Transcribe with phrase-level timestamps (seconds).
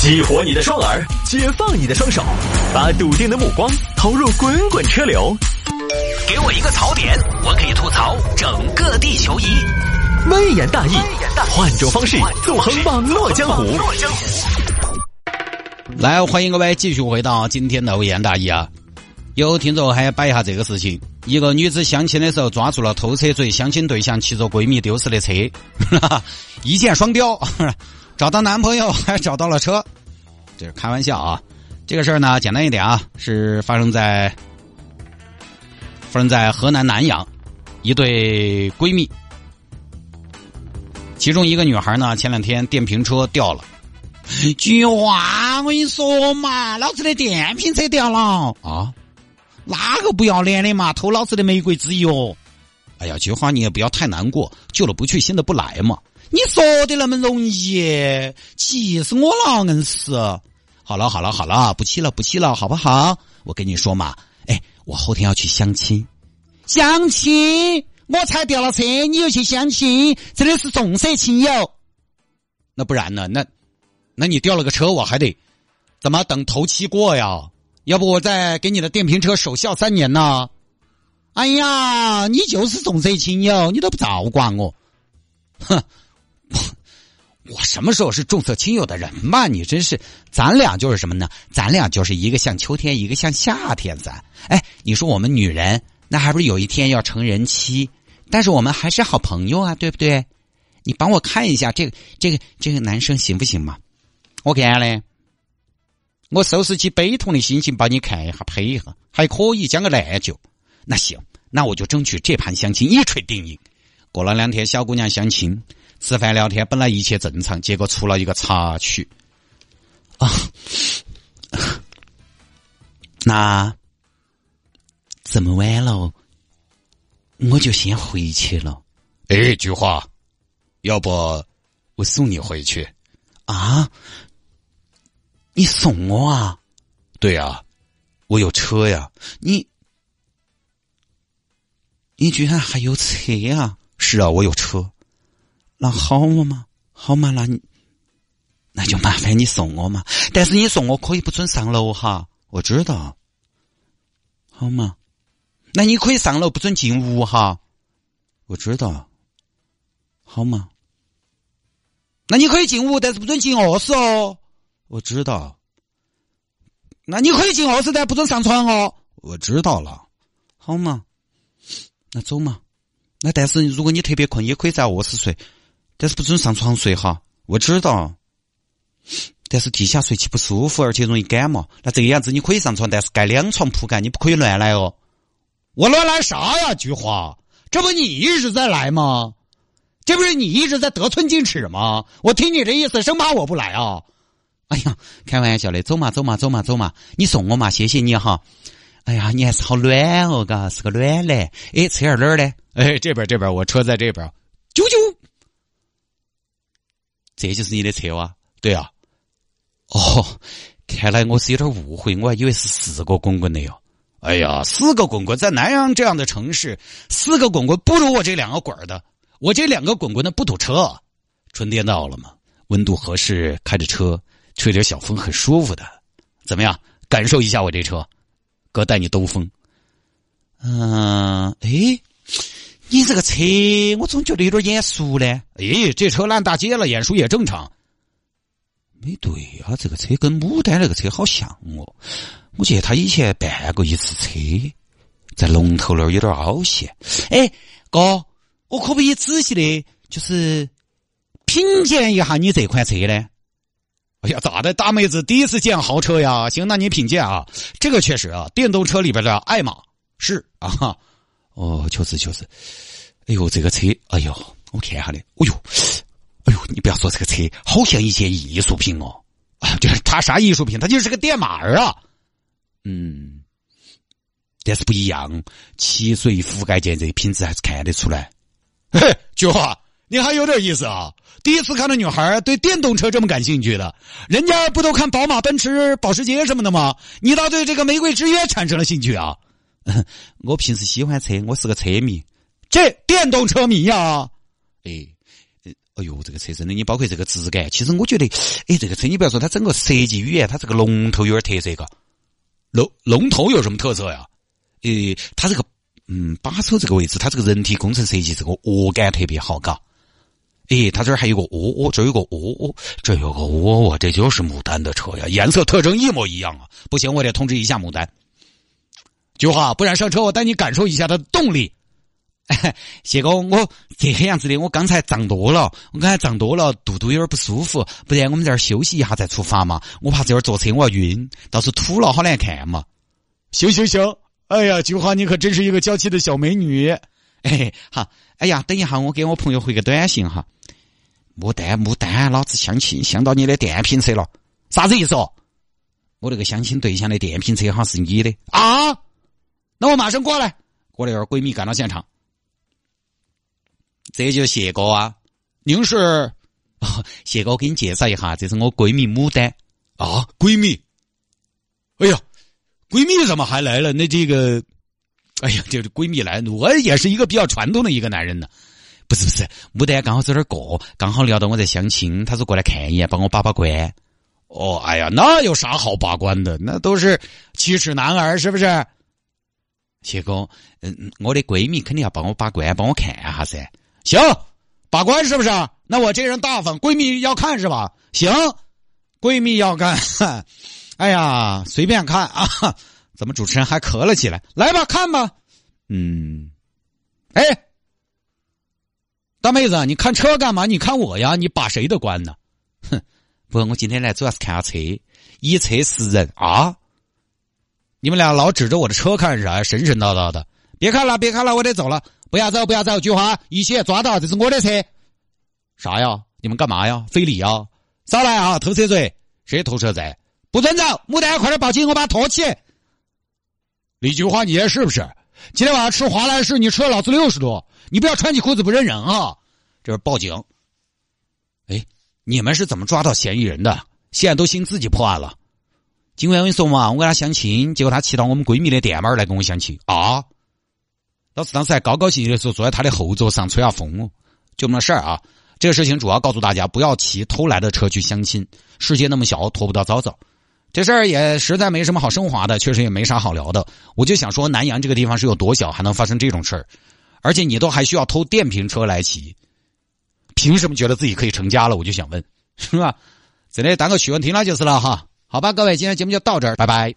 [0.00, 2.24] 激活你的双耳，解放你的双手，
[2.72, 5.36] 把笃定的目光投入滚滚车流。
[6.26, 9.44] 给我一个槽点，我可以吐槽整个地球仪。
[10.30, 10.92] 微言大义，
[11.50, 13.62] 换种方式纵横网络江湖。
[15.98, 18.66] 来，欢迎各位继续回到今天的微言大义啊！
[19.34, 25.34] 有听众还摆一下这个事情：一个女子相亲的时候抓住了偷车贼，相亲对象骑着闺蜜丢失的车，
[26.64, 27.38] 一箭双雕。
[28.20, 29.82] 找到男朋友还找到了车，
[30.58, 31.40] 这是开玩笑啊！
[31.86, 34.28] 这个事儿呢，简单一点啊，是发生在
[36.02, 37.26] 发生在河南南阳，
[37.80, 39.10] 一对闺蜜，
[41.16, 43.64] 其中一个女孩呢，前两天电瓶车掉了。
[44.58, 48.92] 菊花，我跟你说嘛，老子的电瓶车掉了啊！
[49.64, 52.36] 哪个不要脸的嘛，偷老子的玫瑰之油？
[52.98, 55.96] 哎呀，菊花，你也不要太难过，旧的不去，新的不来嘛。
[56.30, 59.64] 你说的那么容易，气死我了！
[59.66, 60.12] 硬是。
[60.84, 63.18] 好了好了好了，不气了不气了，好不好？
[63.44, 66.06] 我跟你说嘛，哎，我后天要去相亲，
[66.66, 71.72] 相亲，我才掉了车，你又去相亲，真的是重色轻友。
[72.74, 73.26] 那不然呢？
[73.28, 73.44] 那，
[74.14, 75.36] 那你掉了个车，我还得
[76.00, 77.50] 怎么等头七过呀？
[77.84, 80.48] 要不我再给你的电瓶车守孝三年呢？
[81.32, 84.74] 哎呀，你就是重色轻友，你都不照管我，
[85.60, 85.82] 哼！
[87.50, 89.48] 我什么时候是重色轻友的人嘛？
[89.48, 91.28] 你真是，咱俩就是什么呢？
[91.50, 94.24] 咱俩就是一个像秋天，一个像夏天噻。
[94.48, 97.90] 哎，你说我们女人，那还不是有一天要成人妻？
[98.30, 100.24] 但是我们还是好朋友啊，对不对？
[100.84, 103.76] 你帮我看一下这个这个这个男生行不行嘛？
[104.44, 105.02] 我看嘞，
[106.30, 110.38] 我收拾起悲痛的心情帮你看一下，配一下，还可以讲个烂酒。
[110.84, 111.18] 那行，
[111.50, 113.58] 那我就争取这盘相亲一锤定音。
[114.12, 115.60] 过了两天，小姑娘相亲。
[116.00, 119.08] 吃饭聊天本来一切正常，结果出了一个插曲。
[120.18, 120.28] 啊，
[123.24, 123.74] 那
[125.22, 126.12] 这么晚了，
[127.50, 128.82] 我就先回去了。
[129.28, 130.04] 哎，菊花，
[130.80, 131.44] 要不
[131.94, 132.92] 我送你回去？
[133.44, 133.88] 啊？
[135.52, 136.58] 你送我啊？
[137.18, 137.62] 对呀，
[138.26, 139.10] 我有车呀。
[139.38, 139.68] 你，
[142.16, 143.76] 你居然还有车呀？
[143.98, 144.90] 是啊，我有车。
[145.82, 147.58] 那好嘛，好嘛，那你
[148.72, 150.04] 那就麻烦你送我嘛。
[150.34, 153.16] 但是你送我可以不准上楼哈，我知道。
[154.50, 154.94] 好嘛，
[155.72, 157.58] 那你可以上楼不准进屋哈，
[158.44, 159.08] 我知道。
[160.22, 160.68] 好嘛，
[162.28, 164.36] 那你可以进屋，但是不准进卧室哦，
[164.88, 165.58] 我知道。
[167.06, 170.06] 那你可以进卧室，但不准上床哦，我知道了。
[170.58, 171.06] 好嘛，
[172.12, 172.60] 那走嘛。
[173.22, 175.34] 那但是如果你特别困，也可以在卧室睡。
[176.00, 178.14] 但是不准上床睡哈，我知道。
[179.50, 181.68] 但是地下睡起不舒服，而且容易感冒。
[181.82, 184.94] 那这个样子你可以上床，但是盖两床铺盖，你不可以乱来哦。
[185.74, 186.72] 我乱来啥呀？
[186.72, 187.36] 菊花，
[187.70, 189.34] 这不你一直在来吗？
[190.06, 192.06] 这不是你一直在得寸进尺吗？
[192.22, 194.00] 我听你这意思，生怕我不来啊。
[194.68, 194.96] 哎呀，
[195.26, 198.40] 开玩笑的，走嘛走嘛走嘛走嘛，你送我嘛，谢谢你哈。
[199.04, 201.50] 哎呀，你还是好暖哦，嘎，是个暖男。
[201.74, 202.50] 哎，车儿哪儿呢？
[202.72, 204.26] 哎，这边这边，我车在这边。
[204.72, 205.09] 啾啾。
[207.48, 208.34] 这就是你的车哇？
[208.60, 208.90] 对啊。
[209.88, 210.38] 哦，
[210.86, 213.74] 看来我是有点误会，我还以为是四个滚滚的哟。
[214.20, 216.78] 哎呀，四个滚滚在南阳这样的城市，
[217.08, 219.02] 四个滚滚不如我这两个滚的。
[219.38, 220.94] 我这两个滚滚的不堵车。
[221.54, 222.34] 春天到了嘛，
[222.66, 224.22] 温度合适，开着车，
[224.56, 225.82] 吹着小风，很舒服的。
[226.44, 226.78] 怎么样？
[227.08, 228.06] 感受一下我这车，
[228.70, 229.50] 哥带你兜风。
[230.62, 231.98] 嗯，哎。
[232.90, 233.36] 你这个车，
[234.00, 235.26] 我总觉得有点眼熟呢。
[235.54, 237.70] 哎，这车烂大街了，眼熟也正常。
[239.00, 239.32] 没对
[239.64, 241.94] 啊，这个车跟牡丹那个车好像哦。
[242.56, 244.38] 我记得他以前办过一次车，
[245.36, 246.94] 在龙头那儿有点凹陷。
[247.30, 247.50] 哎，
[247.90, 248.24] 哥，
[248.68, 250.68] 我可不可以仔细的，就是
[251.44, 253.24] 品鉴一下你这款车呢？
[254.22, 256.50] 哎呀，咋的，大妹子第一次见豪车呀？
[256.50, 257.46] 行，那你品鉴啊。
[257.78, 259.78] 这个确实啊，电动车里边的爱马
[260.18, 260.98] 是啊。
[261.60, 262.42] 哦，确实确实，
[263.26, 264.32] 哎呦，这个车，哎呦，
[264.72, 265.52] 我看下的，哎呦，
[266.44, 269.14] 哎呦，你不要说这个车，好像一件艺术品哦，
[269.58, 270.80] 啊， 就是它啥艺术品？
[270.80, 271.94] 它就是个电马儿啊，
[272.84, 273.42] 嗯，
[274.64, 275.30] 但是不一样，
[275.76, 278.30] 漆水覆盖件这品质还是看得出来。
[278.90, 279.78] 嘿，菊花，
[280.08, 281.12] 你还有点意思啊！
[281.42, 283.94] 第一次看到女孩对电动车这么感兴趣的，
[284.30, 286.96] 人家不都看宝马、奔驰、保时捷什么的吗？
[287.20, 289.36] 你倒对这个玫瑰之约产生了兴趣啊？
[290.44, 292.22] 我平时喜欢车，我是个车迷，
[292.68, 294.28] 这电动车迷呀。
[294.84, 295.06] 哎，
[295.94, 298.26] 哎呦，这个车真的，你包括这个质感，其实我觉得，
[298.68, 301.88] 哎，这个车你不要说它整个设计语言，它这个龙头有点特色，嘎。
[302.70, 304.26] 龙龙头有什么特色呀？
[304.82, 305.64] 诶，它这个
[306.08, 309.80] 嗯把手这个位置，它这个人体工程设计这个握感特别好，嘎。
[310.68, 316.68] 诶，它这儿还有个窝窝，这有个窝窝，这有个窝窝，这就是牡丹的车呀，颜色特征一模一样啊！
[316.88, 318.08] 不行，我得通知一下牡丹。
[319.40, 321.72] 菊花，不然上车我带你感受一下它的动力。
[323.04, 329.80] 谢哥，我这样子的，我刚才胀多了，我刚才胀多了，肚肚有点不舒服，不然我们这儿休息一下再出发嘛？
[330.02, 332.84] 我怕这会儿坐车我要晕，到时候吐了好难看嘛。
[333.50, 334.14] 行行行，
[334.48, 336.90] 哎呀，菊花你可真是一个娇气的小美女。
[337.40, 340.44] 哎，好，哎呀，等一下我给我朋友回个短信哈。
[341.40, 344.28] 牡丹牡丹，老子相亲相到你的电瓶车了，
[344.68, 345.32] 啥子意思哦？
[346.18, 348.92] 我那个相亲对象的电瓶车哈是你的啊？
[349.80, 350.54] 那我马上过来。
[350.92, 352.04] 过了一会儿，闺蜜赶到现场。
[354.12, 355.14] 这就谢哥啊，
[355.62, 356.30] 您是？
[357.24, 359.46] 谢哥，我给你介绍一下，这是我闺蜜牡丹
[359.96, 360.78] 啊，闺蜜。
[361.96, 362.20] 哎呀，
[362.90, 363.94] 闺蜜怎么还来了？
[363.94, 364.62] 那这个，
[365.40, 368.46] 哎呀，就是闺蜜来，我也是一个比较传统的一个男人呢。
[369.08, 373.94] 不是不是，牡丹刚好在这儿过，刚好聊到我在相亲，他说过来看一眼，帮我把把关。
[374.48, 376.58] 哦，哎呀，那有啥好把关的？
[376.58, 377.18] 那都是
[377.54, 378.84] 七尺男儿，是不是？
[380.02, 380.48] 谢哥，
[380.80, 383.70] 嗯，我的闺蜜肯定要帮我把关，帮我看一下噻。
[384.04, 384.18] 行，
[384.88, 385.50] 把关是不是？
[385.86, 387.92] 那我这人大方，闺蜜要看是吧？
[388.12, 388.32] 行，
[389.20, 389.98] 闺蜜要看。
[390.96, 392.46] 哎呀，随便看啊！
[393.16, 394.42] 怎么主持人还咳了起来？
[394.54, 395.30] 来吧，看吧。
[395.88, 396.50] 嗯，
[397.34, 397.42] 哎，
[399.42, 400.66] 大妹子，你看车干嘛？
[400.66, 401.36] 你看我呀？
[401.36, 402.34] 你把谁的关呢？
[402.90, 403.00] 哼，
[403.48, 404.78] 不，我今天来主要是看下车，
[405.40, 406.74] 以车识人啊。
[408.00, 409.62] 你们俩老指着我的车看啥呀？
[409.62, 410.46] 神神叨叨的。
[410.78, 412.02] 别看了，别看了，我得走了。
[412.30, 412.98] 不要走，不要走！
[413.00, 414.82] 菊花，一起抓到，这是我的车。
[415.76, 416.22] 啥呀？
[416.40, 417.04] 你们干嘛呀？
[417.10, 417.66] 非礼啊！
[418.06, 418.58] 少来啊！
[418.58, 419.14] 偷车贼！
[419.44, 420.16] 谁偷车贼？
[420.50, 420.82] 不准走！
[421.06, 421.86] 牡丹，快点报警！
[421.88, 422.42] 我把他拖起。
[423.98, 425.06] 李菊花，你也是不是？
[425.52, 429.36] 今天晚上吃华莱士，你吃了老子六十多，你不要穿起裤子不认人啊！
[429.82, 430.42] 这是报警。
[431.66, 431.84] 哎，
[432.24, 433.78] 你们是怎么抓到嫌疑人的？
[434.12, 435.34] 现在都兴自己破案了。
[436.20, 440.22] 警官，我跟你说嘛，我跟他相亲，结果他骑到我们闺蜜的店门来跟我相亲啊！
[441.34, 444.10] 老子当时还高高兴兴的时候坐在他的后座上吹下风哦，
[444.54, 445.18] 就那事儿啊。
[445.58, 448.46] 这个事情主要告诉大家，不要骑偷来的车去相亲。
[448.78, 450.18] 世界那么小，拖不到早早。
[450.74, 453.66] 这事儿也实在没什么好升华的，确实也没啥好聊的。
[453.94, 456.66] 我就想说，南阳这个地方是有多小，还能发生这种事儿？
[457.22, 459.34] 而且你都还需要偷电瓶车来骑，
[460.34, 461.78] 凭什么觉得自己可以成家了？
[461.78, 462.22] 我就想问，
[462.58, 462.94] 是吧？
[463.50, 465.06] 真的当个趣闻听了就是了哈。
[465.32, 466.92] 好吧，各位，今天节目就到这儿，拜拜。